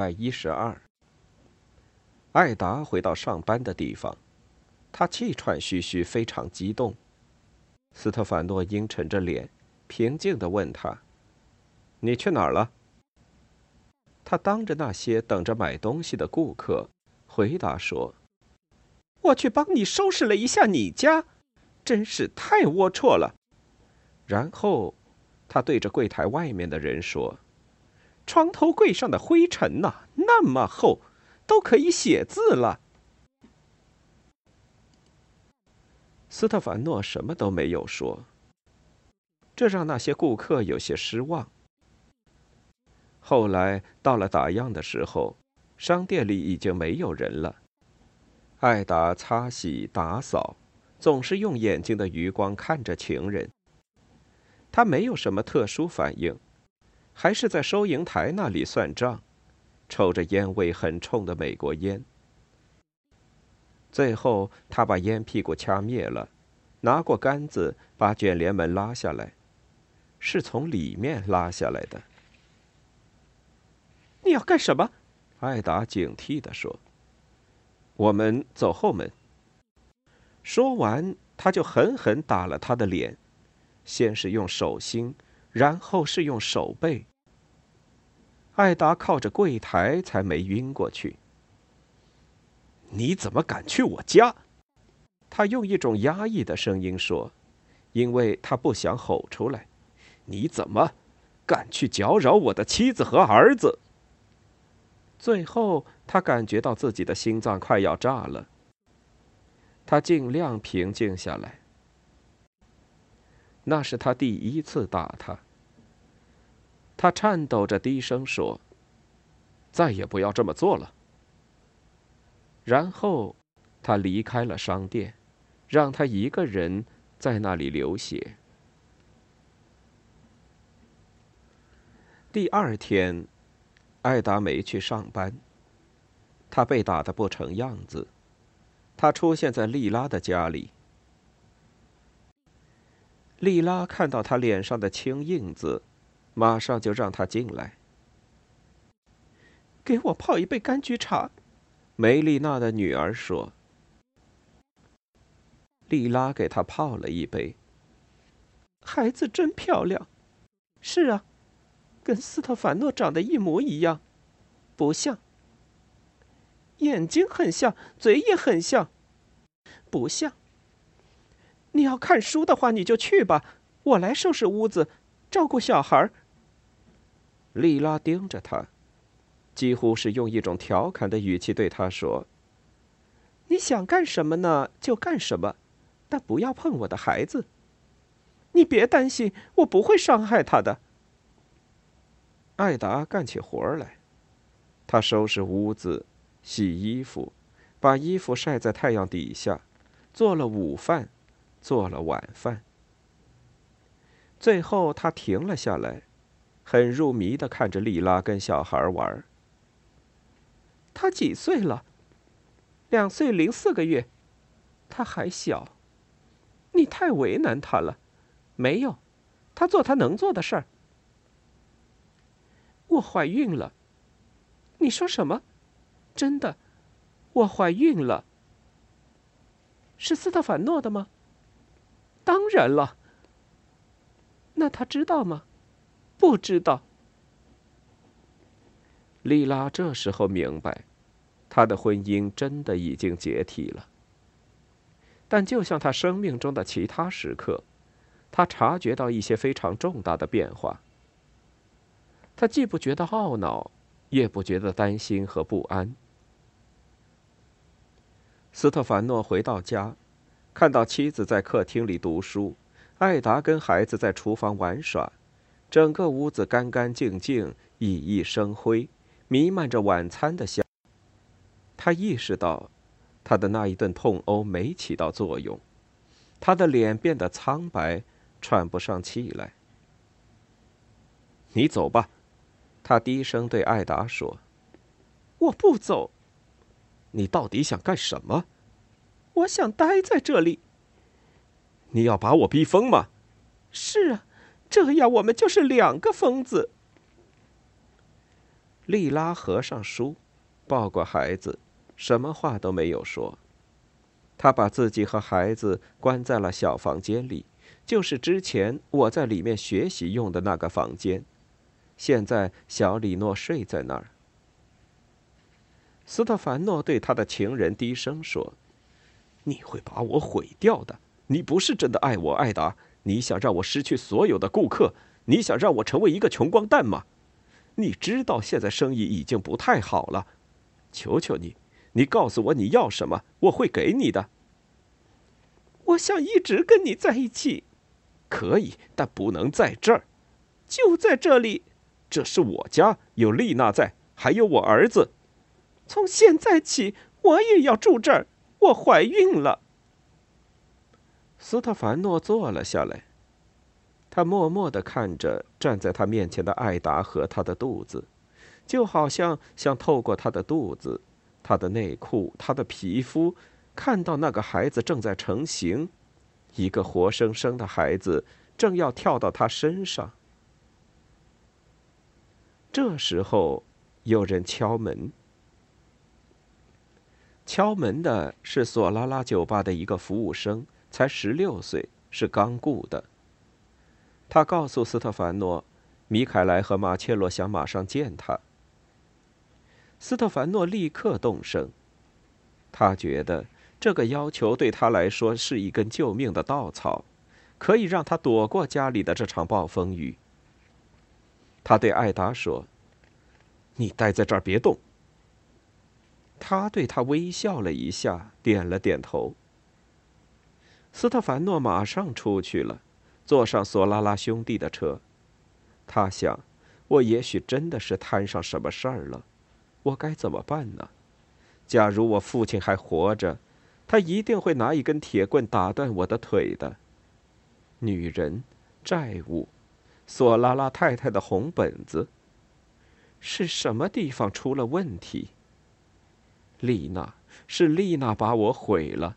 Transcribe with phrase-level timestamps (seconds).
[0.00, 0.80] 百一十二。
[2.32, 4.16] 艾达回到上班的地方，
[4.90, 6.94] 他气喘吁吁，非常激动。
[7.94, 9.50] 斯特凡诺阴沉着脸，
[9.88, 11.02] 平静地问他
[12.00, 12.70] ：“你去哪儿了？”
[14.24, 16.88] 他当着那些等着买东西的顾客，
[17.26, 18.14] 回答说
[19.20, 21.26] ：“我去帮你收拾了一下你家，
[21.84, 23.34] 真是太龌龊了。”
[24.24, 24.94] 然后，
[25.46, 27.38] 他对着柜台外面的人说。
[28.30, 31.00] 床头柜上的灰尘呐，那么厚，
[31.48, 32.78] 都可以写字了。
[36.28, 38.22] 斯特凡诺什么都没有说，
[39.56, 41.50] 这让那些顾客有些失望。
[43.18, 45.36] 后来到了打烊的时候，
[45.76, 47.56] 商店里已经没有人了。
[48.60, 50.54] 艾达擦洗打扫，
[51.00, 53.50] 总是用眼睛的余光看着情人。
[54.70, 56.38] 他没有什么特殊反应。
[57.22, 59.22] 还是在收银台那里算账，
[59.90, 62.02] 抽着烟味很冲的美国烟。
[63.92, 66.30] 最后，他把烟屁股掐灭了，
[66.80, 69.34] 拿过杆子把卷帘门拉下来，
[70.18, 72.00] 是从里面拉下来的。
[74.24, 74.90] 你要干什么？
[75.40, 76.80] 艾达警惕地说
[77.96, 79.12] ：“我们走后门。”
[80.42, 83.18] 说完，他就狠狠打了他的脸，
[83.84, 85.14] 先是用手心，
[85.50, 87.04] 然后是用手背。
[88.60, 91.16] 艾达靠着柜台才没晕过去。
[92.90, 94.34] 你怎么敢去我家？
[95.30, 97.32] 他用一种压抑的声音说，
[97.92, 99.66] 因为他不想吼出来。
[100.26, 100.92] 你怎么
[101.46, 103.78] 敢去搅扰我的妻子和儿子？
[105.18, 108.46] 最后，他感觉到自己的心脏快要炸了。
[109.86, 111.60] 他尽量平静下来。
[113.64, 115.38] 那是他第一次打他。
[117.00, 118.60] 他颤抖着低声说
[119.72, 120.92] ：“再也不要这么做了。”
[122.62, 123.34] 然后，
[123.80, 125.14] 他离开了商店，
[125.66, 126.84] 让他一个人
[127.18, 128.36] 在那里流血。
[132.30, 133.26] 第二天，
[134.02, 135.34] 艾达没去上班。
[136.50, 138.08] 他被打得不成样子。
[138.98, 140.70] 他出现在莉拉的家里。
[143.38, 145.80] 莉拉看到他脸上的青印子。
[146.34, 147.74] 马上就让他进来。
[149.84, 151.30] 给我泡一杯柑橘茶，
[151.96, 153.52] 梅丽娜的女儿说。
[155.88, 157.56] 莉拉给他泡了一杯。
[158.82, 160.06] 孩子真漂亮，
[160.80, 161.24] 是啊，
[162.04, 164.00] 跟斯特凡诺长得一模一样，
[164.76, 165.18] 不像。
[166.78, 168.88] 眼睛很像，嘴也很像，
[169.90, 170.32] 不像。
[171.72, 173.44] 你要看书的话，你就去吧，
[173.82, 174.88] 我来收拾屋子，
[175.30, 176.12] 照顾小孩儿。
[177.52, 178.68] 莉拉盯着他，
[179.54, 182.26] 几乎是用一种调侃的语气对他说
[183.48, 184.70] ：“你想干什么呢？
[184.80, 185.56] 就干什么，
[186.08, 187.46] 但不要碰我的孩子。
[188.52, 190.78] 你别担心，我不会伤害他的。”
[192.56, 193.96] 艾达干起活来，
[194.86, 196.04] 他收拾屋子、
[196.42, 197.32] 洗衣服，
[197.80, 199.62] 把衣服晒在太阳底下，
[200.12, 201.08] 做了午饭，
[201.60, 202.62] 做了晚饭。
[204.38, 206.02] 最后，他停了下来。
[206.70, 209.24] 很入迷的看着莉拉跟小孩玩。
[210.94, 211.84] 他几岁了？
[212.90, 214.06] 两岁零四个月，
[214.88, 215.66] 他还小。
[216.70, 217.98] 你太为难他了。
[218.54, 218.98] 没有，
[219.52, 220.64] 他做他能做的事儿。
[222.86, 223.72] 我怀孕了。
[224.78, 225.42] 你说什么？
[226.14, 226.56] 真的，
[227.32, 228.22] 我怀孕了。
[229.98, 231.08] 是斯特凡诺的吗？
[232.22, 232.96] 当然了。
[234.54, 235.42] 那他知道吗？
[236.20, 236.82] 不知道。
[239.22, 240.84] 莉拉这时候明白，
[241.48, 243.88] 她的婚姻真的已经解体了。
[245.26, 247.64] 但就像她生命中的其他时刻，
[248.30, 250.82] 她察觉到一些非常重大的变化。
[252.36, 253.70] 她既不觉得懊恼，
[254.10, 255.94] 也不觉得担心和不安。
[258.52, 259.96] 斯特凡诺回到家，
[260.52, 262.56] 看到妻子在客厅里读书，
[262.98, 265.10] 艾达跟孩子在厨房玩耍。
[265.70, 268.88] 整个屋子干干净净，熠熠生辉，
[269.28, 270.64] 弥漫着晚餐的香。
[271.76, 272.70] 他意识到，
[273.22, 275.60] 他的那一顿痛殴没起到作用，
[276.40, 278.02] 他的脸变得苍白，
[278.40, 279.52] 喘不上气来。
[281.52, 282.08] 你走吧，
[282.82, 284.38] 他低声对艾达说。
[285.38, 286.10] 我不走。
[287.12, 288.44] 你到底想干什么？
[289.34, 290.58] 我想待在这里。
[291.90, 293.08] 你要把我逼疯吗？
[293.70, 294.24] 是啊，
[294.70, 296.70] 这样我们就是两个疯子。
[298.86, 300.14] 莉拉合上书，
[300.66, 301.58] 抱过孩子，
[301.96, 303.36] 什么话都没有说。
[304.38, 307.44] 他把自己和孩子关在了小房间里，
[307.84, 311.24] 就是之前我在里面学习用的那个房间。
[311.96, 314.06] 现在小李诺睡在那儿。
[316.06, 318.54] 斯特凡诺对他的情人低声说
[319.44, 320.98] ：“你会把我毁掉的。
[321.26, 322.76] 你不是真的爱我，艾达。
[323.04, 324.94] 你想让我失去所有的顾客？
[325.26, 327.04] 你想让我成为一个穷光蛋吗？
[327.76, 330.26] 你知道现在生意已经不太好了。
[330.92, 331.56] 求求你，
[331.92, 334.28] 你告诉我你要什么，我会给你的。
[335.84, 337.64] 我想一直跟你在一起。
[338.28, 340.04] 可以，但不能在这儿。
[340.66, 341.62] 就在这里。
[342.08, 345.10] 这是我家，有丽娜在，还有我儿子。”
[345.86, 348.26] 从现在起，我也要住这儿。
[348.58, 349.60] 我怀孕了。
[351.42, 353.04] 斯特凡诺坐了下来，
[354.10, 358.04] 他默默的看着站在他面前的艾达和他的肚子，
[358.66, 361.00] 就好像想透过他的肚子、
[361.42, 363.34] 他的内裤、他的皮肤，
[363.74, 365.88] 看到那个孩子正在成型，
[366.56, 368.22] 一个活生生的孩子
[368.58, 370.12] 正要跳到他身上。
[372.70, 373.64] 这时候，
[374.02, 375.10] 有人敲门。
[377.46, 383.04] 敲门的是索拉拉酒吧的一个服务生，才十六岁，是刚雇的。
[384.28, 385.64] 他告诉斯特凡诺，
[386.08, 388.40] 米凯莱和马切洛想马上见他。
[389.98, 391.68] 斯特凡诺立刻动身，
[392.72, 393.46] 他觉得
[393.78, 397.04] 这个要求对他来说是一根救命的稻草，
[397.58, 400.16] 可以让他躲过家里的这场暴风雨。
[401.62, 402.64] 他对艾达说
[403.76, 404.78] ：“你待在这儿，别动。”
[406.40, 409.34] 他对他微笑了一下，点了点头。
[410.92, 412.80] 斯特凡诺马上出去了，
[413.24, 415.00] 坐上索拉拉兄弟的车。
[415.86, 416.40] 他想，
[416.88, 419.24] 我也许真的是摊上什么事儿了，
[419.82, 420.88] 我该怎么办呢？
[421.66, 423.38] 假如我父亲还活着，
[423.86, 426.76] 他一定会拿一根铁棍打断我的腿的。
[427.78, 428.42] 女人，
[428.84, 429.48] 债务，
[430.06, 432.08] 索拉拉太太的红本子，
[433.20, 435.28] 是什么地方出了问题？
[436.58, 437.14] 丽娜，
[437.46, 439.16] 是丽娜把我毁了。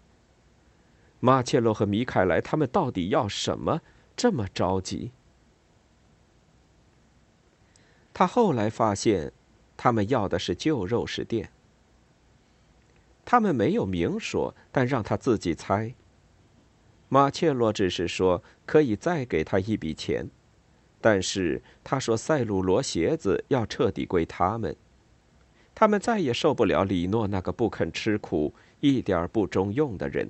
[1.25, 3.79] 马切洛和米凯莱他们到底要什么？
[4.13, 5.11] 这么着急？
[8.13, 9.31] 他后来发现，
[9.77, 11.49] 他们要的是旧肉食店。
[13.23, 15.93] 他们没有明说，但让他自己猜。
[17.07, 20.29] 马切洛只是说可以再给他一笔钱，
[20.99, 24.75] 但是他说塞鲁罗鞋子要彻底归他们。
[25.73, 30.29] 他们再也受不了李诺那个不肯吃苦、一点不中用的人，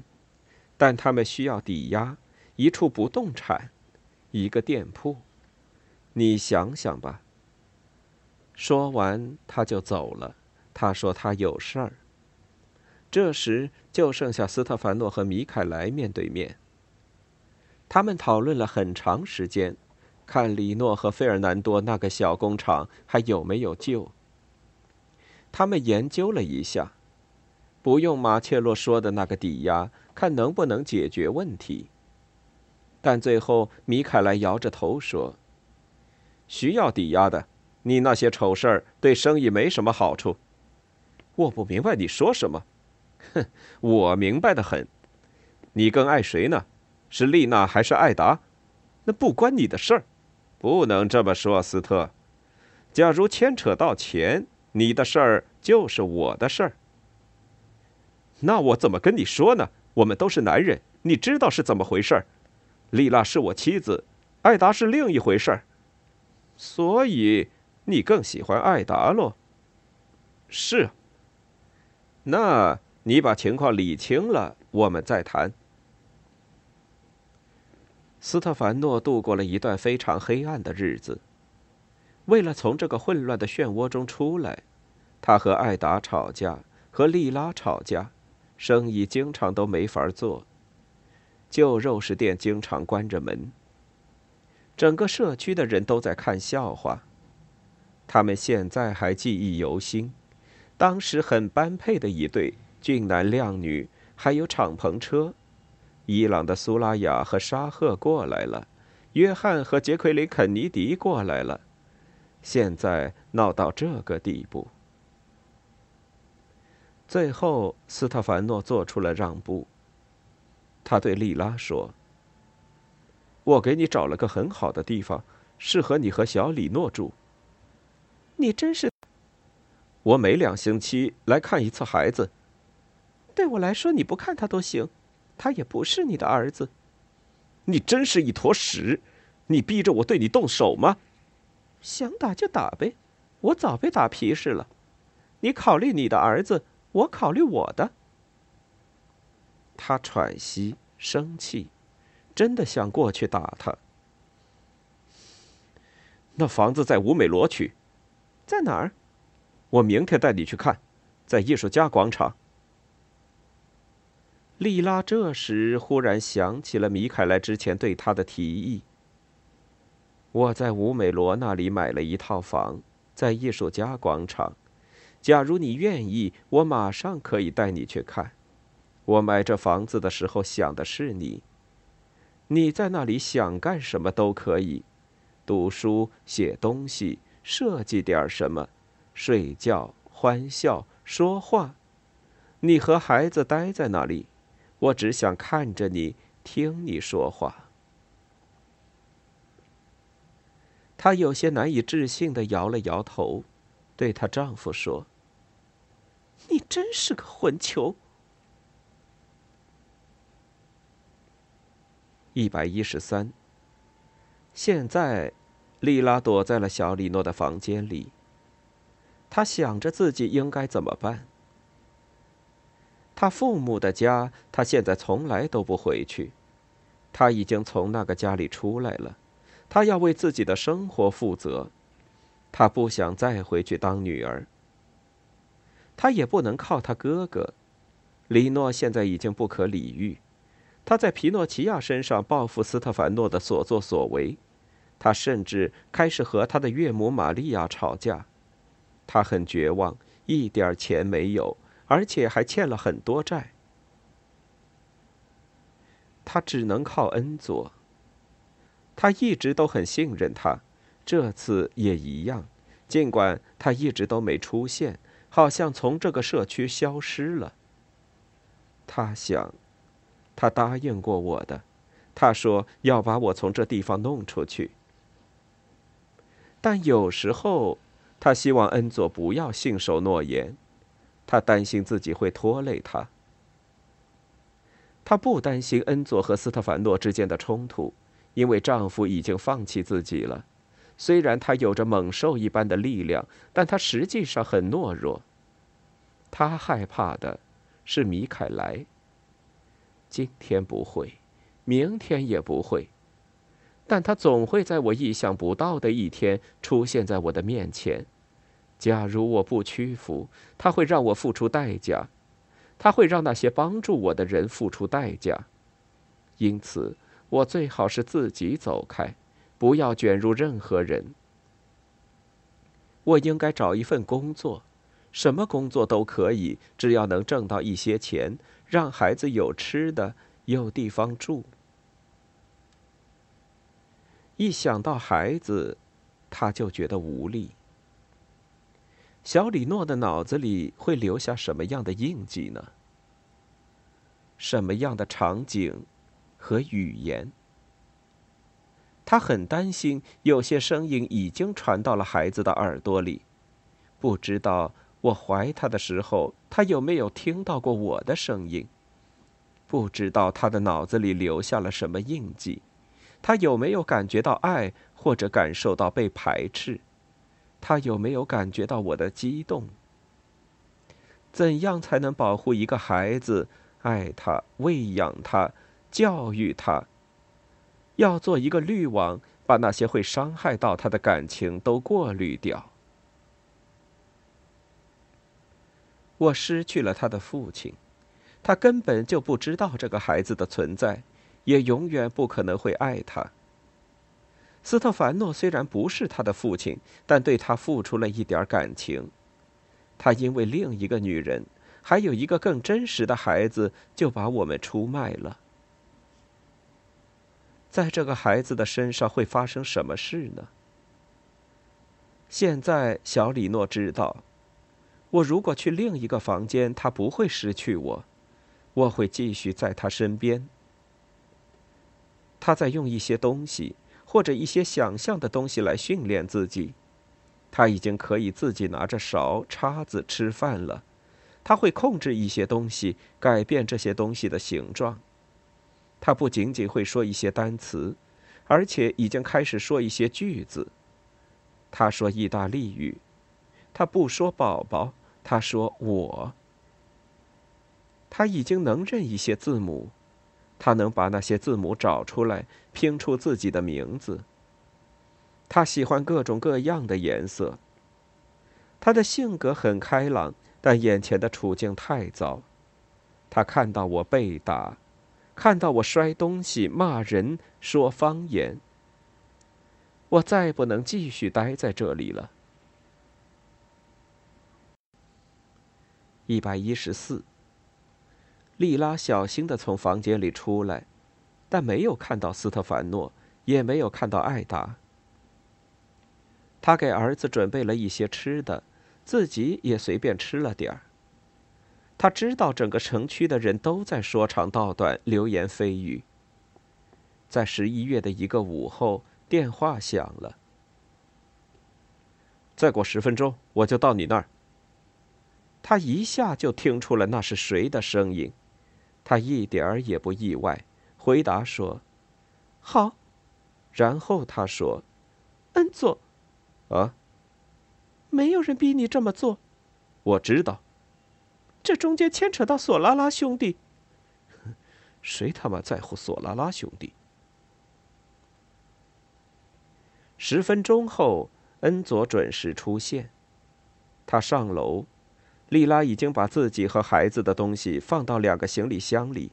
[0.85, 2.17] 但他们需要抵押
[2.57, 3.69] 一处不动产，
[4.31, 5.15] 一个店铺。
[6.11, 7.21] 你想想吧。
[8.53, 10.35] 说完，他就走了。
[10.73, 11.93] 他说他有事儿。
[13.09, 16.57] 这时就剩下斯特凡诺和米凯莱面对面。
[17.87, 19.77] 他们讨论了很长时间，
[20.25, 24.11] 看李诺和费尔南多那个小工厂还有没有救。
[25.49, 26.91] 他们研究了一下，
[27.81, 31.89] 不用马切洛说的那个抵押，看能不能解决问题。
[33.01, 35.35] 但最后，米凯莱摇着头说
[36.47, 37.47] ：“需要抵押的，
[37.81, 40.37] 你那些丑事儿对生意没什么好处。”
[41.35, 42.63] 我不明白你说什么。
[43.33, 43.45] 哼，
[43.81, 44.87] 我明白的很。
[45.73, 46.65] 你更爱谁呢？
[47.09, 48.39] 是丽娜还是艾达？
[49.05, 50.03] 那不关你的事儿。
[50.59, 52.11] 不能这么说，斯特。
[52.91, 54.47] 假如牵扯到钱。
[54.75, 56.73] 你的事儿就是我的事儿，
[58.39, 59.69] 那我怎么跟你说呢？
[59.95, 62.25] 我们都是男人，你知道是怎么回事儿。
[62.91, 64.03] 丽娜是我妻子，
[64.43, 65.63] 艾达是另一回事儿，
[66.55, 67.49] 所以
[67.85, 69.33] 你更喜欢艾达喽？
[70.47, 70.89] 是。
[72.23, 75.51] 那你把情况理清了，我们再谈。
[78.21, 81.19] 斯特凡诺度过了一段非常黑暗的日子。
[82.25, 84.63] 为了从这个混乱的漩涡中出来，
[85.19, 86.59] 他和艾达吵架，
[86.89, 88.11] 和莉拉吵架，
[88.65, 90.47] 生意经常都没法做。
[91.49, 93.51] 旧肉食店经常关着门。
[94.77, 97.03] 整个社区的人都在看笑话。
[98.07, 100.13] 他们现在还记忆犹新，
[100.77, 105.33] 当时很般配的一对俊男靓女，还有敞篷车。
[106.05, 108.69] 伊朗的苏拉雅和沙赫过来了，
[109.11, 111.59] 约翰和杰奎琳·肯尼迪过来了。
[112.41, 114.69] 现在闹到这个地步。
[117.07, 119.67] 最后，斯特凡诺做出了让步。
[120.83, 121.93] 他对莉拉说
[123.43, 125.23] ：“我给你找了个很好的地方，
[125.57, 127.13] 适合你和小李诺住。”
[128.37, 128.89] 你真是……
[130.01, 132.31] 我每两星期来看一次孩子。
[133.35, 134.89] 对我来说，你不看他都行，
[135.37, 136.69] 他也不是你的儿子。
[137.65, 139.01] 你真是一坨屎！
[139.47, 140.97] 你逼着我对你动手吗？
[141.79, 142.95] 想打就打呗，
[143.41, 144.67] 我早被打皮实了。
[145.41, 147.91] 你考虑你的儿子，我考虑我的。
[149.75, 151.69] 他喘息，生气，
[152.33, 153.75] 真的想过去打他。
[156.35, 157.73] 那房子在吴美罗区。
[158.45, 158.91] 在哪儿？
[159.69, 160.79] 我明天带你去看，
[161.25, 162.35] 在艺术家广场。
[164.57, 168.83] 莉拉这时忽然想起了米凯莱之前对他的提议。
[170.31, 172.81] 我在吴美罗那里买了一套房，
[173.15, 174.55] 在艺术家广场。
[175.23, 178.33] 假如你愿意，我马上可以带你去看。
[179.05, 181.41] 我买这房子的时候想的是你。
[182.49, 184.83] 你在那里想干什么都可以，
[185.45, 187.19] 读书、写东西。
[187.41, 188.69] 设计点什么，
[189.13, 191.75] 睡觉、欢笑、说话，
[192.61, 194.27] 你和孩子待在那里，
[194.79, 197.69] 我只想看着你，听你说话。
[200.97, 203.43] 她有些难以置信的摇了摇头，
[203.97, 205.05] 对她丈夫说
[206.53, 207.95] ：“你真是个混球。”
[212.33, 213.33] 一百一十三。
[214.53, 215.33] 现在。
[215.79, 218.13] 莉拉躲在了小里诺的房间里。
[219.29, 221.27] 她想着自己应该怎么办。
[223.13, 226.31] 他父母的家，他现在从来都不回去。
[227.11, 229.17] 他已经从那个家里出来了，
[229.67, 231.69] 他要为自己的生活负责。
[232.49, 234.47] 他不想再回去当女儿。
[236.03, 237.53] 他也不能靠他哥哥。
[238.27, 240.17] 李诺现在已经不可理喻。
[240.83, 244.37] 他在皮诺奇亚身上报复斯特凡诺的所作所为。
[244.99, 248.25] 他甚至开始和他的岳母玛利亚吵架，
[249.07, 249.95] 他很绝望，
[250.25, 251.55] 一点钱没有，
[251.85, 253.53] 而且还欠了很多债。
[256.25, 257.71] 他只能靠恩佐。
[258.97, 260.59] 他一直都很信任他，
[261.05, 262.45] 这次也一样，
[262.89, 264.99] 尽管他一直都没出现，
[265.35, 267.53] 好像从这个社区消失了。
[268.85, 269.51] 他想，
[270.35, 271.63] 他答应过我的，
[272.13, 274.69] 他说要把我从这地方弄出去。
[276.61, 277.79] 但有时候，
[278.19, 280.55] 他希望恩佐不要信守诺言，
[281.25, 283.09] 他担心自己会拖累他。
[285.03, 287.91] 他不担心恩佐和斯特凡诺之间的冲突，
[288.35, 290.45] 因为丈夫已经放弃自己了。
[290.97, 295.21] 虽然他有着猛兽一般的力量，但他实际上很懦弱。
[296.31, 297.39] 他害怕的
[297.85, 298.85] 是米凯莱。
[300.09, 301.13] 今天不会，
[301.65, 302.89] 明天也不会。
[303.85, 308.05] 但他总会在我意想不到的一天出现在我的面前。
[308.79, 312.07] 假如我不屈服，他会让我付出代价，
[312.77, 315.47] 他会让那些帮助我的人付出代价。
[316.37, 316.97] 因此，
[317.29, 319.15] 我最好是自己走开，
[319.63, 321.15] 不要卷入任何人。
[323.05, 324.61] 我应该找一份工作，
[325.09, 331.45] 什么工作都可以，只要能挣到一些钱，让孩子有吃的，有地方住。
[334.35, 335.77] 一想到孩子，
[336.29, 337.51] 他就觉得无力。
[339.23, 342.73] 小李诺的脑子里会留下什么样的印记呢？
[344.37, 345.85] 什么样的场景
[346.37, 347.31] 和语言？
[349.05, 353.21] 他很担心，有些声音已经传到了孩子的耳朵里。
[353.99, 358.67] 不知道我怀他的时候，他有没有听到过我的声音？
[359.67, 362.61] 不知道他的脑子里留下了什么印记？
[363.21, 366.79] 他有没有感觉到爱，或者感受到被排斥？
[367.59, 369.67] 他有没有感觉到我的激动？
[371.31, 373.47] 怎样才能保护一个孩子？
[373.81, 375.51] 爱他，喂养他，
[375.89, 376.83] 教育他。
[377.95, 382.71] 要做一个滤网，把那些会伤害到他的感情都过滤掉。
[386.17, 387.73] 我失去了他的父亲，
[388.41, 391.03] 他根本就不知道这个孩子的存在。
[391.45, 393.31] 也永远不可能会爱他。
[394.63, 399.11] 斯特凡诺虽然不是他的父亲，但对他付出了一点感情。
[399.97, 401.45] 他因为另一个女人，
[401.81, 405.37] 还有一个更真实的孩子，就把我们出卖了。
[407.73, 410.49] 在这个孩子的身上会发生什么事呢？
[412.29, 414.17] 现在小李诺知道，
[415.09, 418.05] 我如果去另一个房间，他不会失去我，
[418.75, 420.47] 我会继续在他身边。
[422.39, 423.75] 他在用一些东西
[424.05, 426.75] 或者一些想象的东西来训练自己。
[427.49, 430.83] 他已经可以自己拿着勺、叉子吃饭了。
[431.43, 434.99] 他会控制一些东西，改变这些东西的形状。
[436.05, 437.95] 他不仅仅会说一些单词，
[438.47, 440.67] 而且已经开始说一些句子。
[441.71, 442.97] 他说意大利语，
[443.73, 444.91] 他不说宝宝，
[445.23, 446.33] 他说我。
[448.09, 449.91] 他已经能认一些字母，
[450.59, 454.25] 他能把那些字母找出来，拼出自己的名字。
[455.47, 457.57] 他喜欢各种各样的颜色。
[458.81, 462.41] 他的性格很开朗，但眼前的处境太糟。
[463.29, 464.75] 他看到我被打。
[465.35, 468.57] 看到我摔东西、骂人、说方言，
[470.09, 472.29] 我再不能继续待在这里了。
[476.27, 477.23] 一百一十四。
[478.57, 480.85] 莉拉小心的从房间里出来，
[481.49, 483.11] 但没有看到斯特凡诺，
[483.45, 484.75] 也没有看到艾达。
[486.61, 488.63] 他给儿子准备了一些吃的，
[489.03, 490.81] 自己也随便吃了点儿。
[492.03, 496.03] 他知道整个城区的人都在说长道短、流言蜚语。
[497.29, 500.35] 在十一月的一个午后，电话响了。
[502.57, 504.27] 再过十分钟，我就到你那儿。
[505.61, 508.33] 他一下就听出了那是谁的声音，
[509.05, 510.65] 他一点儿也不意外，
[510.97, 511.79] 回答说
[512.59, 512.97] ：“好。”
[513.71, 514.83] 然后他说
[515.55, 515.97] ：“恩佐，
[516.67, 516.93] 啊，
[518.09, 519.37] 没有人逼你这么做。
[520.03, 520.59] 我知道。”
[521.63, 523.55] 这中间牵扯到索拉拉兄弟。
[525.01, 526.93] 谁他妈在乎索拉拉兄弟？
[530.17, 531.29] 十分钟后，
[531.61, 533.09] 恩佐准时出现。
[534.05, 534.85] 他上楼，
[535.49, 539.31] 莉拉已经把自己和孩子的东西放到两个行李箱里。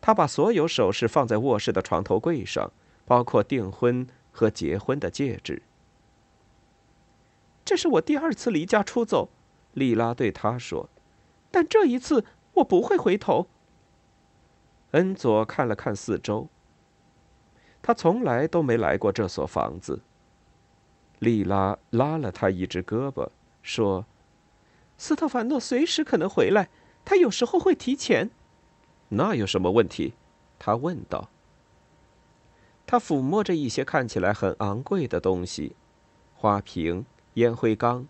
[0.00, 2.70] 他把所有首饰放在卧室的床头柜上，
[3.04, 5.62] 包括订婚和结婚的戒指。
[7.64, 9.30] 这是我第二次离家出走，
[9.72, 10.88] 莉拉对他说。
[11.52, 13.46] 但这一次，我不会回头。
[14.90, 16.48] 恩佐看了看四周。
[17.80, 20.00] 他从来都没来过这所房子。
[21.18, 23.28] 莉拉拉了他一只胳膊，
[23.62, 24.06] 说
[24.98, 26.68] ：“斯特凡诺随时可能回来，
[27.04, 28.30] 他有时候会提前。”
[29.10, 30.14] 那有什么问题？
[30.58, 31.28] 他问道。
[32.86, 35.76] 他抚摸着一些看起来很昂贵的东西：
[36.34, 38.06] 花瓶、烟灰缸，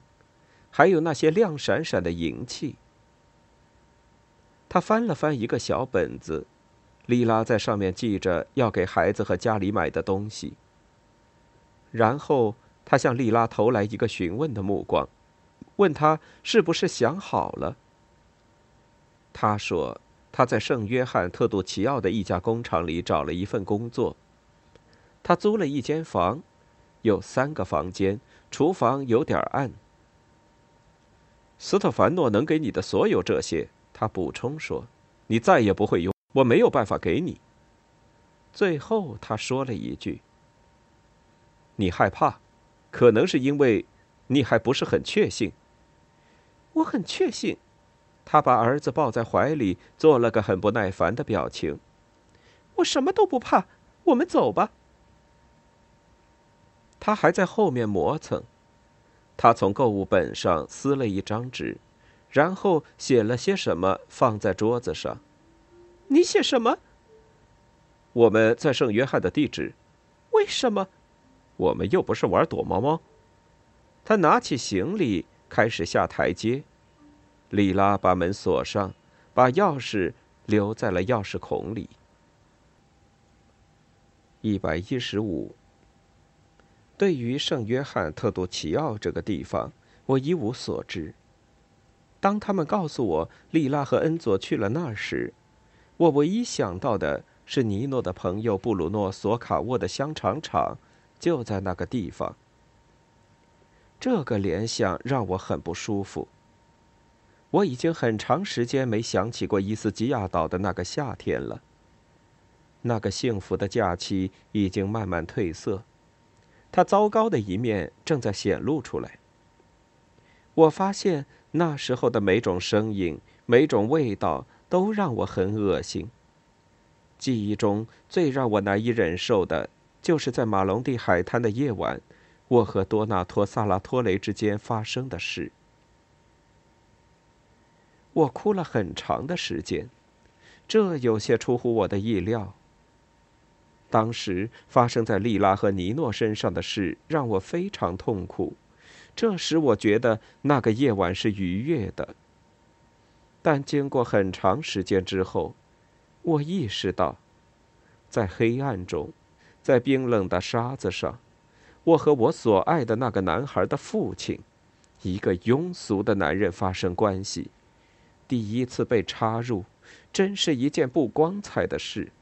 [0.70, 2.76] 还有那些亮闪闪的银器。
[4.72, 6.46] 他翻了翻一个小本子，
[7.04, 10.54] 莉拉在上面记着要给孩子和家里买的东西。
[11.90, 15.06] 然后他向莉拉投来一个询问的目光，
[15.76, 17.76] 问他是不是想好了。
[19.34, 20.00] 他说
[20.32, 24.16] 他在圣约翰特杜奇奥的一家工厂里找了一份工作。
[25.22, 26.42] 他租了一间房，
[27.02, 28.18] 有三个房间，
[28.50, 29.70] 厨房有点暗。
[31.58, 33.68] 斯特凡诺能给你的所有这些。
[34.02, 34.84] 他补充说
[35.30, 37.40] ：“你再也不会用，我没有办法给你。”
[38.52, 40.22] 最后，他说了一句
[41.78, 42.40] ：“你害怕，
[42.90, 43.86] 可能是因为
[44.26, 45.52] 你还不是很确信。”
[46.74, 47.58] 我很确信。
[48.24, 51.78] 他把儿子抱在怀里，做了个很不耐烦的表情。
[52.74, 53.66] 我什么都不怕，
[54.02, 54.72] 我们走吧。
[56.98, 58.42] 他还在后面磨蹭。
[59.36, 61.78] 他从购物本上撕了一张纸。
[62.32, 65.20] 然后写了些什么，放在桌子上。
[66.08, 66.78] 你写什么？
[68.14, 69.74] 我们在圣约翰的地址。
[70.30, 70.88] 为什么？
[71.58, 73.00] 我们又不是玩躲猫猫。
[74.02, 76.64] 他拿起行李，开始下台阶。
[77.50, 78.94] 莉拉把门锁上，
[79.34, 80.14] 把钥匙
[80.46, 81.90] 留在了钥匙孔里。
[84.40, 85.54] 一百一十五。
[86.96, 89.70] 对于圣约翰特杜奇奥这个地方，
[90.06, 91.12] 我一无所知。
[92.22, 95.34] 当他们告诉我莉拉和恩佐去了那儿时，
[95.96, 100.78] 我唯一想到的是尼诺的朋友布鲁诺·索卡沃的香肠厂
[101.18, 102.36] 就在那个地方。
[103.98, 106.28] 这个联想让我很不舒服。
[107.50, 111.60] 我已经很长时间没想起过伊斯基亚岛的那个夏天了。
[112.82, 115.82] 那个幸福的假期已经慢慢褪色，
[116.70, 119.18] 他糟糕的一面正在显露出来。
[120.54, 126.10] 我发现那时候的每种声音、每种味道都让我很恶心。
[127.18, 129.68] 记忆中最让我难以忍受的，
[130.00, 132.00] 就是在马龙蒂海滩的夜晚，
[132.48, 135.52] 我和多纳托·萨拉托雷之间发生的事。
[138.12, 139.88] 我哭了很长的时间，
[140.66, 142.54] 这有些出乎我的意料。
[143.88, 148.54] 当时发生在莉拉和尼诺身上的事让我非常痛苦。
[149.14, 152.14] 这使我觉得那个夜晚是愉悦的。
[153.42, 155.54] 但经过很长时间之后，
[156.22, 157.18] 我意识到，
[158.08, 159.10] 在黑暗中，
[159.62, 161.18] 在冰冷的沙子上，
[161.84, 164.40] 我和我所爱的那个男孩的父亲，
[165.02, 167.50] 一个庸俗的男人发生关系，
[168.28, 169.64] 第一次被插入，
[170.12, 172.12] 真是一件不光彩的事。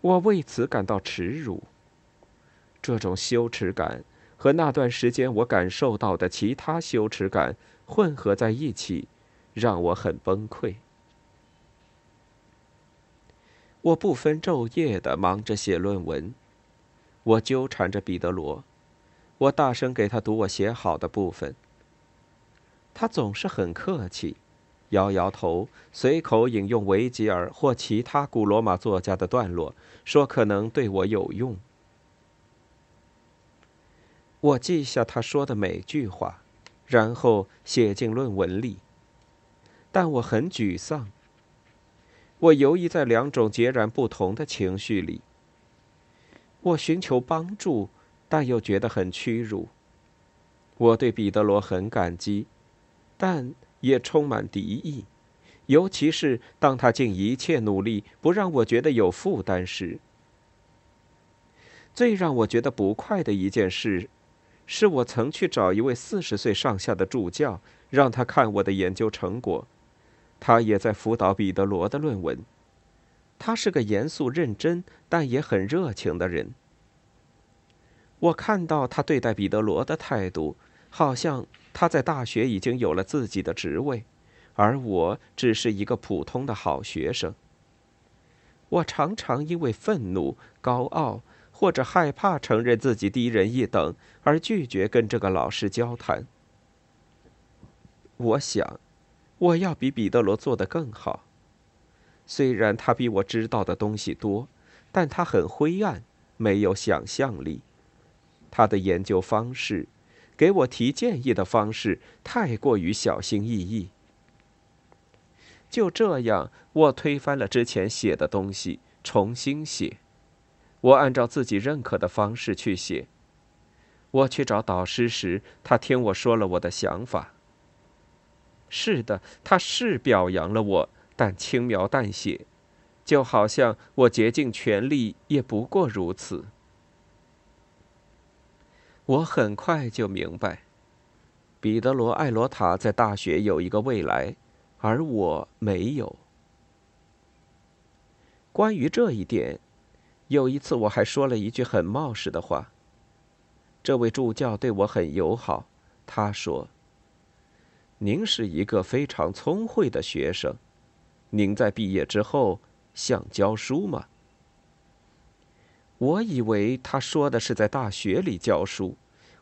[0.00, 1.62] 我为此感到耻辱。
[2.82, 4.02] 这种羞耻感。
[4.44, 9.08] 和那段时间我感受到的其他羞耻感混合在一起，
[9.54, 10.74] 让我很崩溃。
[13.80, 16.34] 我不分昼夜的忙着写论文，
[17.22, 18.62] 我纠缠着彼得罗，
[19.38, 21.54] 我大声给他读我写好的部分。
[22.92, 24.36] 他总是很客气，
[24.90, 31.56] 摇摇头，随口引用维吉尔或其他古罗马作家的段落，说可能对我有用。
[34.44, 36.42] 我记下他说的每句话，
[36.86, 38.76] 然后写进论文里。
[39.90, 41.10] 但我很沮丧。
[42.38, 45.22] 我游移在两种截然不同的情绪里。
[46.60, 47.88] 我寻求帮助，
[48.28, 49.68] 但又觉得很屈辱。
[50.76, 52.46] 我对彼得罗很感激，
[53.16, 55.06] 但也充满敌意，
[55.66, 60.00] 尤其是当他尽一切努力不让我觉得有负担时。
[61.94, 64.10] 最让我觉得不快的一件事。
[64.66, 69.66] 是我曾去找一位四十岁上下的助教，让他看我的研究成果。
[70.40, 72.38] 他也在辅导彼得罗的论文。
[73.38, 76.54] 他是个严肃认真但也很热情的人。
[78.20, 80.56] 我看到他对待彼得罗的态度，
[80.88, 84.04] 好像他在大学已经有了自己的职位，
[84.54, 87.34] 而我只是一个普通的好学生。
[88.70, 91.20] 我常常因为愤怒、高傲。
[91.56, 96.26] 或者害怕承认自己低人一等，而拒绝跟这个老师交谈。
[98.16, 98.80] 我想，
[99.38, 101.24] 我要比彼得罗做得更好。
[102.26, 104.48] 虽然他比我知道的东西多，
[104.90, 106.02] 但他很灰暗，
[106.36, 107.60] 没有想象力。
[108.50, 109.86] 他的研究方式，
[110.36, 113.90] 给我提建议的方式，太过于小心翼翼。
[115.70, 119.98] 就这样，我推翻了之前写的东西，重新写。
[120.84, 123.06] 我按照自己认可的方式去写。
[124.10, 127.32] 我去找导师时，他听我说了我的想法。
[128.68, 132.46] 是的，他是表扬了我，但轻描淡写，
[133.02, 136.44] 就好像我竭尽全力也不过如此。
[139.06, 140.64] 我很快就明白，
[141.60, 144.36] 彼得罗·艾罗塔在大学有一个未来，
[144.78, 146.16] 而我没有。
[148.52, 149.58] 关于这一点。
[150.34, 152.72] 有一次，我还说了一句很冒失的话。
[153.84, 155.66] 这位助教对我很友好，
[156.06, 156.68] 他说
[157.98, 160.56] ：“您是一个非常聪慧的学生，
[161.30, 162.58] 您在毕业之后
[162.94, 164.06] 想教书吗？”
[165.98, 168.96] 我以为他说的是在大学里教书，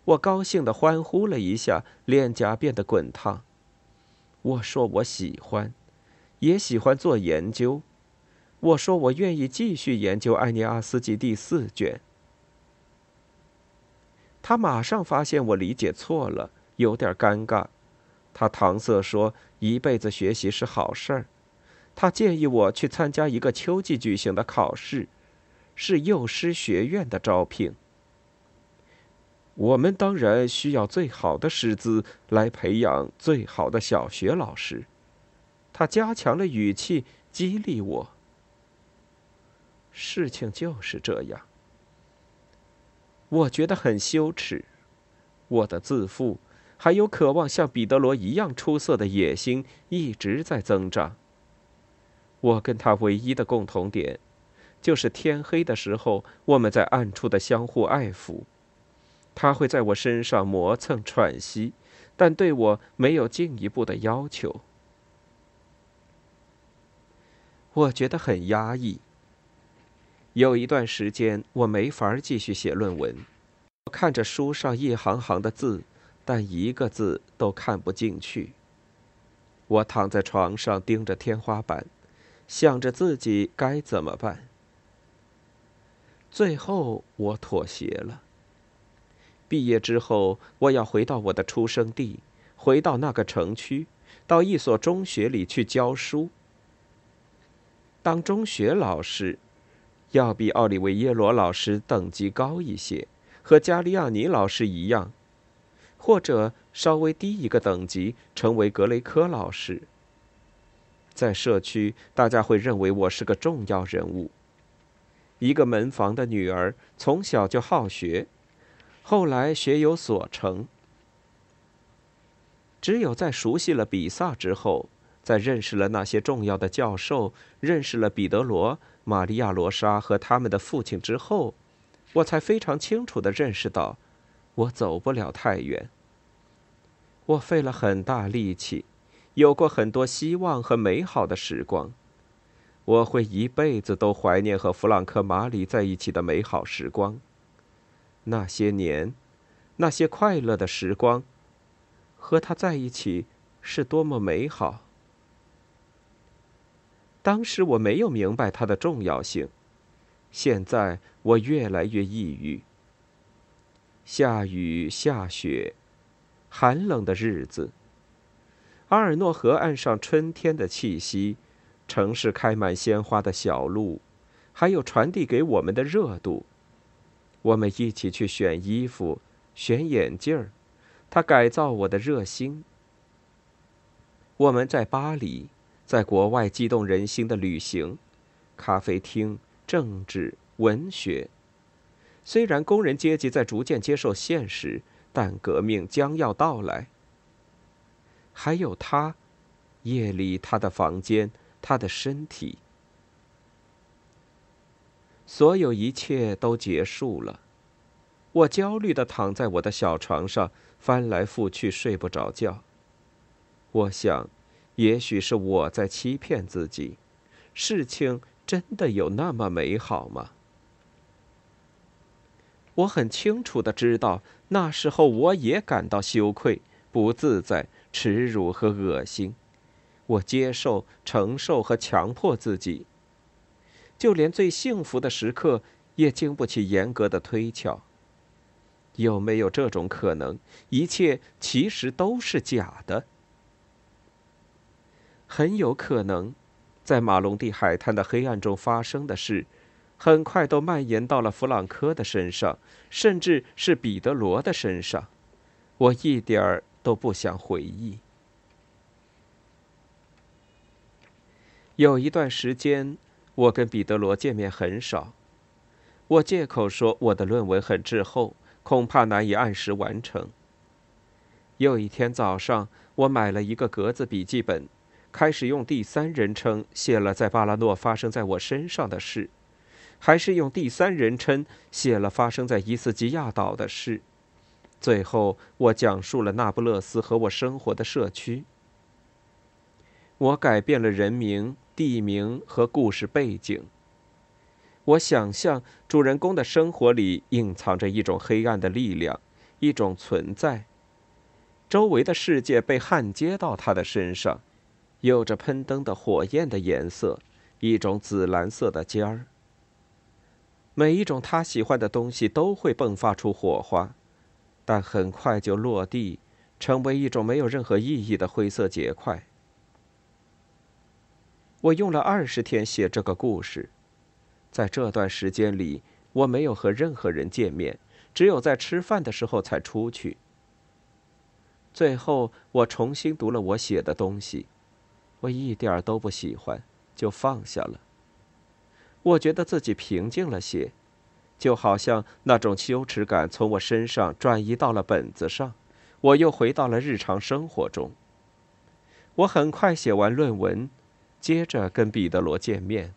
[0.05, 3.43] 我高兴的欢呼了一下，脸颊变得滚烫。
[4.43, 5.73] 我说我喜欢，
[6.41, 7.81] 也喜欢做研究。
[8.63, 12.01] 我说：“我愿意继续研究《艾尼阿斯纪》第四卷。”
[14.41, 17.67] 他马上发现我理解错了，有点尴尬。
[18.33, 21.27] 他搪塞说：“一辈子学习是好事儿。”
[21.97, 25.09] 他建议我去参加一个秋季举行的考试，
[25.75, 27.75] 是幼师学院的招聘。
[29.55, 34.85] 我们当然需要最好的师资来培养最好的小学老师。
[35.73, 38.11] 他加强了语气，激励我。
[39.93, 41.43] 事情就是这样。
[43.29, 44.65] 我觉得很羞耻，
[45.49, 46.39] 我的自负，
[46.77, 51.17] 还有渴望像彼得罗一样出色的野心一直在增长。
[52.41, 54.19] 我跟他唯一的共同点，
[54.81, 58.43] 就是天黑的时候我们在暗处的相互爱抚。
[59.35, 61.73] 他会在我身上磨蹭喘息，
[62.17, 64.61] 但对我没有进一步的要求。
[67.73, 69.01] 我觉得很压抑。
[70.35, 73.15] 有一段时间，我没法继续写论文。
[73.85, 75.83] 我看着书上一行行的字，
[76.25, 78.53] 但一个字都看不进去。
[79.67, 81.85] 我躺在床上盯着天花板，
[82.49, 84.49] 想着自己该怎么办。
[86.31, 88.23] 最后，我妥协了。
[89.49, 92.21] 毕业之后，我要回到我的出生地，
[92.57, 93.87] 回到那个城区，
[94.27, 96.31] 到一所中学里去教书。
[98.03, 99.39] 当中学老师，
[100.13, 103.07] 要比奥利维耶罗老师等级高一些，
[103.43, 105.11] 和加利亚尼老师一样，
[105.99, 109.83] 或者稍微低一个等级，成为格雷科老师。
[111.15, 114.31] 在社区，大家会认为我是个重要人物。
[115.39, 118.27] 一个门房的女儿，从小就好学，
[119.03, 120.67] 后来学有所成。
[122.81, 124.89] 只有在熟悉了比萨之后。
[125.23, 131.55] 在认识了那些重要的教授，认识了彼得罗、玛利亚罗莎和他们的父亲之后，
[132.15, 133.97] 我才非常清楚地认识到，
[134.57, 135.89] 我走不了太远。
[137.27, 138.85] 我费了很大力气，
[139.35, 141.93] 有过很多希望和美好的时光，
[142.85, 147.21] 我会一辈子都怀念和弗朗克·马里在一起的美好时光。
[148.25, 149.15] 那些年，
[149.77, 151.23] 那些快乐的时光，
[152.17, 153.27] 和他在一起
[153.61, 154.81] 是多么美好。
[157.23, 159.49] 当时我没有明白它的重要性，
[160.33, 162.63] 现在我越来越抑郁。
[164.05, 165.75] 下雨下雪，
[166.49, 167.71] 寒冷的日子。
[168.89, 171.37] 阿尔诺河岸上春天的气息，
[171.87, 174.01] 城市开满鲜花的小路，
[174.53, 176.45] 还有传递给我们的热度。
[177.43, 179.21] 我们一起去选衣服，
[179.55, 180.51] 选眼镜儿，
[181.09, 182.65] 他改造我的热心。
[184.37, 185.49] 我们在巴黎。
[185.85, 187.99] 在国外激动人心的旅行，
[188.57, 191.29] 咖啡厅、政治、文学。
[192.25, 194.81] 虽然工人阶级在逐渐接受现实，
[195.13, 196.87] 但革命将要到来。
[198.33, 199.17] 还有他，
[199.83, 202.59] 夜里他的房间，他的身体，
[205.27, 207.41] 所有一切都结束了。
[208.33, 212.63] 我焦虑的躺在我的小床上，翻来覆去睡不着觉。
[213.73, 214.31] 我想。
[214.77, 216.97] 也许是我在欺骗自己，
[217.53, 220.31] 事情真的有那么美好吗？
[222.77, 229.35] 我很清楚的知道，那时候我也感到羞愧、不自在、耻辱和恶心。
[230.07, 232.87] 我接受、承受和强迫自己，
[233.99, 235.63] 就连最幸福的时刻
[235.97, 237.83] 也经不起严格的推敲。
[238.97, 240.39] 有没有这种可能？
[240.71, 243.05] 一切其实都是假的。
[245.35, 246.35] 很有可能，
[246.85, 249.47] 在马龙蒂海滩的黑暗中发生的事，
[249.97, 252.59] 很快都蔓延到了弗朗科的身上，
[252.91, 255.09] 甚至是彼得罗的身上。
[255.79, 257.99] 我一点儿都不想回忆。
[261.77, 262.99] 有一段时间，
[263.35, 265.15] 我跟彼得罗见面很少。
[266.09, 270.29] 我借口说我的论文很滞后，恐怕难以按时完成。
[271.57, 274.69] 有一天早上，我买了一个格子笔记本。
[275.13, 279.29] 开始用第三人称写了在巴拉诺发生在我身上的事，
[279.99, 284.01] 还是用第三人称写了发生在伊斯基亚岛的事。
[284.81, 288.45] 最后，我讲述了那不勒斯和我生活的社区。
[290.19, 293.65] 我改变了人名、地名和故事背景。
[294.85, 299.21] 我想象主人公的生活里隐藏着一种黑暗的力量，
[299.61, 300.65] 一种存在。
[301.69, 304.41] 周围的世界被焊接到他的身上。
[305.03, 307.19] 有着喷灯的火焰的颜色，
[307.59, 309.27] 一种紫蓝色的尖儿。
[310.75, 313.95] 每一种他喜欢的东西都会迸发出火花，
[314.65, 316.21] 但很快就落地，
[316.61, 319.27] 成为一种没有任何意义的灰色结块。
[321.63, 323.71] 我用了二十天写这个故事，
[324.53, 327.77] 在这段时间里，我没有和任何人见面，
[328.15, 330.17] 只有在吃饭的时候才出去。
[331.75, 334.47] 最后，我重新读了我写的东西。
[335.23, 336.63] 我一点都不喜欢，
[336.95, 337.81] 就放下了。
[339.03, 340.73] 我觉得自己平静了些，
[341.39, 345.55] 就好像那种羞耻感从我身上转移到了本子上，
[346.01, 347.91] 我又回到了日常生活中。
[349.17, 350.71] 我很快写完论文，
[351.21, 352.95] 接着跟彼得罗见面。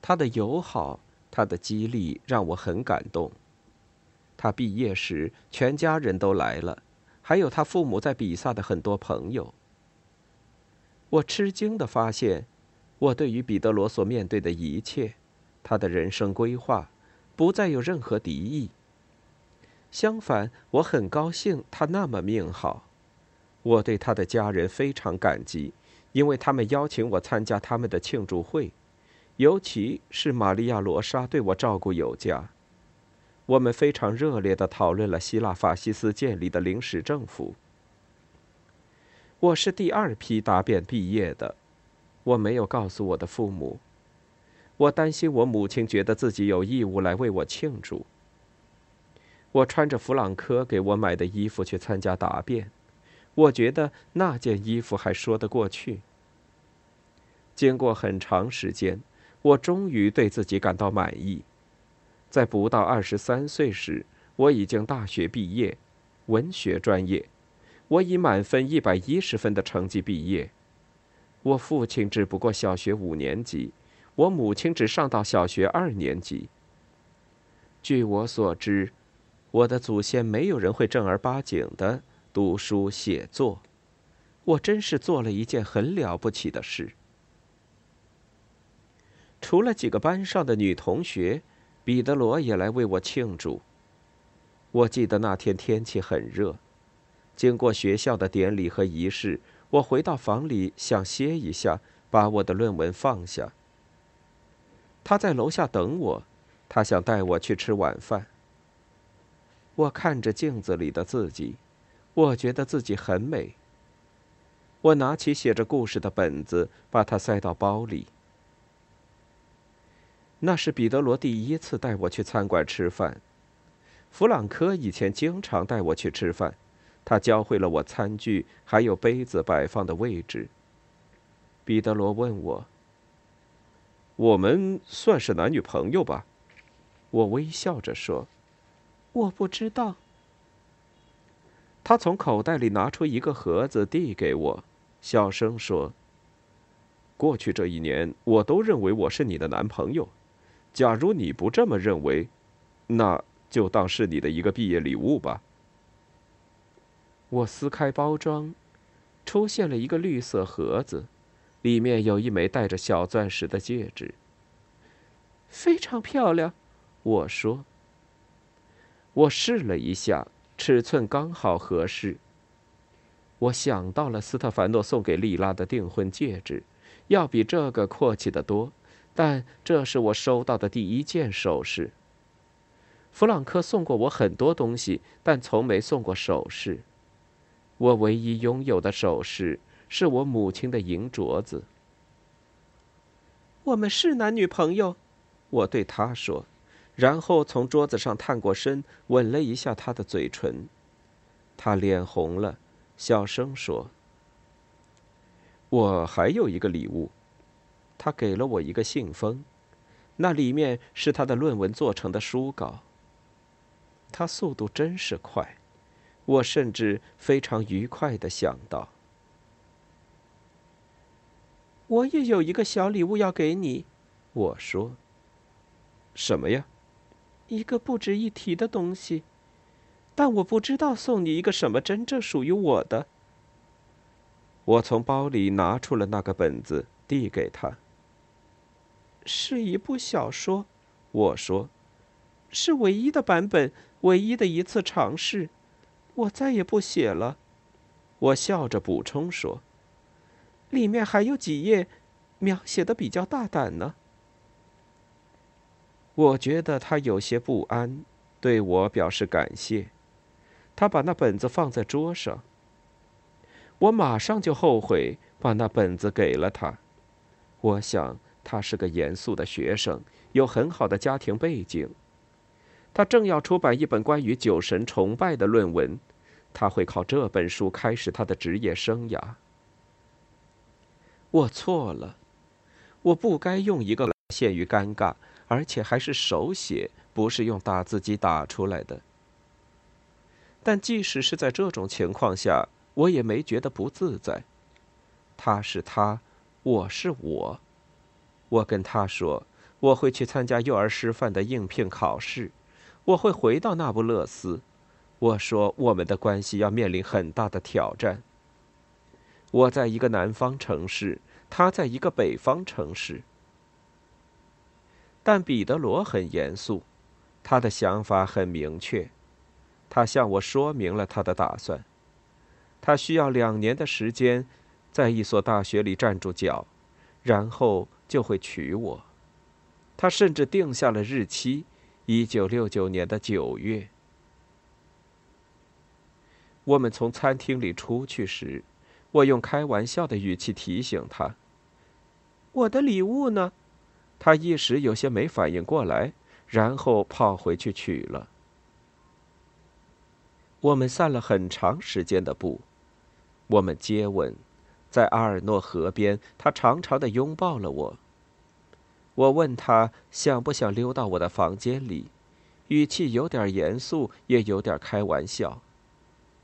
[0.00, 3.32] 他的友好，他的激励让我很感动。
[4.36, 6.82] 他毕业时，全家人都来了。
[7.26, 9.54] 还有他父母在比萨的很多朋友。
[11.08, 12.44] 我吃惊的发现，
[12.98, 15.14] 我对于彼得罗所面对的一切，
[15.62, 16.90] 他的人生规划，
[17.34, 18.68] 不再有任何敌意。
[19.90, 22.86] 相反，我很高兴他那么命好。
[23.62, 25.72] 我对他的家人非常感激，
[26.12, 28.70] 因为他们邀请我参加他们的庆祝会，
[29.38, 32.50] 尤其是玛利亚·罗莎对我照顾有加。
[33.46, 37.54] 我们非常热烈地讨论了希腊法西斯建立的临时政府。
[39.38, 41.54] 我是第二批答辩毕业的，
[42.22, 43.78] 我没有告诉我的父母。
[44.78, 48.06] 我担心我母亲觉得自己有义务来为我庆祝。
[49.52, 52.70] 我穿着弗朗科给我买的衣服去参加答辩，
[53.34, 56.00] 我觉得那件衣服还说得过去。
[57.54, 59.00] 经过很长时间，
[59.42, 61.42] 我终于对自己感到满意。
[62.34, 65.78] 在不到二十三岁时，我已经大学毕业，
[66.26, 67.24] 文学专业。
[67.86, 70.50] 我以满分一百一十分的成绩毕业。
[71.44, 73.70] 我父亲只不过小学五年级，
[74.16, 76.48] 我母亲只上到小学二年级。
[77.80, 78.90] 据我所知，
[79.52, 83.62] 我的祖先没有人会正儿八经的读书写作。
[84.42, 86.94] 我真是做了一件很了不起的事。
[89.40, 91.40] 除了几个班上的女同学，
[91.84, 93.60] 彼得罗也来为我庆祝。
[94.72, 96.56] 我记得那天天气很热。
[97.36, 103.52] 经过学校的典礼和仪式，我回到房里想歇一下，把我的论文放下。
[105.02, 106.22] 他在楼下等我，
[106.68, 108.26] 他想带我去吃晚饭。
[109.74, 111.56] 我看着镜子里的自己，
[112.14, 113.54] 我觉得自己很美。
[114.80, 118.06] 我拿起写着故事的本子，把它塞到包里。
[120.46, 123.18] 那是彼得罗第一次带我去餐馆吃饭，
[124.10, 126.54] 弗朗科以前经常带我去吃饭。
[127.02, 130.46] 他教会了我餐具还有杯子摆放的位置。
[131.64, 132.66] 彼得罗问我
[134.16, 136.26] ：“我们算是男女朋友吧？”
[137.10, 138.26] 我微笑着说
[139.12, 139.94] ：“我不知道。”
[141.82, 144.64] 他从口袋里拿出一个盒子递给我，
[145.00, 145.90] 小声说
[147.16, 150.06] ：“过去这一年，我都认为我是你的男朋友。
[150.74, 152.28] 假如你不这么认为，
[152.88, 155.40] 那就当是你的一个毕业礼物吧。”
[157.30, 158.54] 我撕开包装，
[159.24, 161.06] 出现了一个绿色盒子，
[161.62, 164.14] 里面有一枚带着小钻石的戒指。
[165.48, 166.52] 非常漂亮，
[167.02, 167.64] 我说。
[169.14, 170.26] 我试了一下，
[170.58, 172.18] 尺寸刚好合适。
[173.38, 176.62] 我想到了斯特凡诺送给莉拉的订婚戒指，
[177.08, 178.72] 要比这个阔气得多，
[179.14, 181.92] 但这是我收到的第一件首饰。
[183.12, 186.82] 弗朗克送过我很多东西，但从没送过首饰。
[187.78, 191.62] 我唯一拥有的首饰是我母亲的银镯子。
[193.62, 194.96] 我们是男女朋友，
[195.50, 196.44] 我对他说，
[196.96, 200.68] 然后从桌子上探过身，吻了一下他的嘴唇。
[201.56, 202.58] 他脸红了，
[202.96, 203.90] 小声说
[205.70, 207.10] ：“我还有一个礼物。”
[207.98, 209.44] 他给了我一个信封，
[210.16, 212.80] 那里面是他的论文做成的书稿。
[214.12, 215.56] 他速度真是快。
[216.26, 218.88] 我甚至非常愉快的想到，
[221.86, 223.84] 我也有一个小礼物要给你。
[224.32, 224.92] 我说
[226.16, 226.64] ：“什么呀？”
[227.48, 229.22] 一个不值一提的东西，
[230.14, 233.06] 但我不知道送你一个什么真正属于我的。
[234.64, 237.76] 我从包里拿出了那个本子，递给他。
[239.24, 240.66] 是一部小说，
[241.12, 241.68] 我说
[242.50, 243.72] ：“是唯一的版本，
[244.02, 245.50] 唯一的一次尝试。”
[246.14, 247.36] 我再也不写了，
[248.20, 249.62] 我笑着补充说
[250.70, 251.88] ：“里面还有几页，
[252.38, 253.96] 描写的比较大胆呢。”
[256.14, 258.04] 我觉得他有些不安，
[258.40, 259.88] 对我表示感谢。
[260.76, 262.42] 他把那本子放在桌上。
[263.80, 266.78] 我马上就后悔把那本子给了他。
[267.60, 270.00] 我想他是个严肃的学生，
[270.32, 271.88] 有很好的家庭背景。
[272.92, 275.98] 他正要出版一本关于酒神崇拜的论文，
[276.52, 279.20] 他会靠这本书开始他的职业生涯。
[281.32, 282.16] 我错了，
[283.02, 285.14] 我不该用一个陷于尴尬，
[285.48, 289.00] 而且还是手写，不是用打字机打出来的。
[290.62, 294.44] 但即使是在这种情况下，我也没觉得不自在。
[295.36, 296.20] 他是他，
[296.62, 297.60] 我是我。
[298.54, 299.46] 我跟他说，
[299.80, 302.52] 我会去参加幼儿师范的应聘考试。
[303.04, 304.60] 我会回到那不勒斯。
[305.18, 308.22] 我说，我们的关系要面临很大的挑战。
[309.50, 313.22] 我在一个南方城市，他在一个北方城市。
[315.22, 316.82] 但彼得罗很严肃，
[317.42, 319.10] 他的想法很明确，
[319.88, 321.84] 他向我说明了他的打算。
[322.80, 324.46] 他需要两年的时间，
[324.92, 326.66] 在一所大学里站住脚，
[327.22, 329.04] 然后就会娶我。
[329.96, 331.64] 他甚至定下了日期：
[332.06, 333.88] 一九六九年的九月。
[336.64, 338.64] 我们从餐厅里出去时，
[339.12, 341.36] 我用开玩笑的语气提醒他
[342.52, 343.52] ：“我的礼物呢？”
[344.18, 346.12] 他一时有些没反应过来，
[346.46, 348.28] 然后跑回去取了。
[350.60, 352.62] 我们散了很长时间的步。
[353.48, 354.34] 我们接吻，
[354.94, 357.96] 在阿尔诺河边，他长长的拥抱了我。
[359.16, 362.06] 我问他想不想溜到我的房间里，
[362.68, 365.60] 语气有点严肃，也有点开玩笑。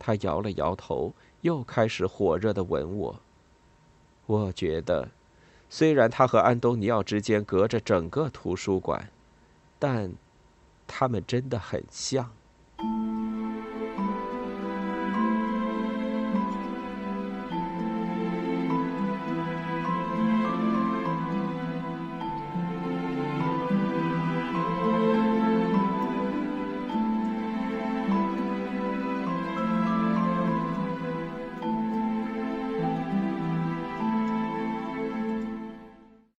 [0.00, 3.20] 他摇了摇头，又开始火热的吻我。
[4.26, 5.10] 我觉得，
[5.68, 9.10] 虽然他和安东尼奥之间隔着整个图书馆，
[9.78, 10.12] 但
[10.88, 12.28] 他们真的很像。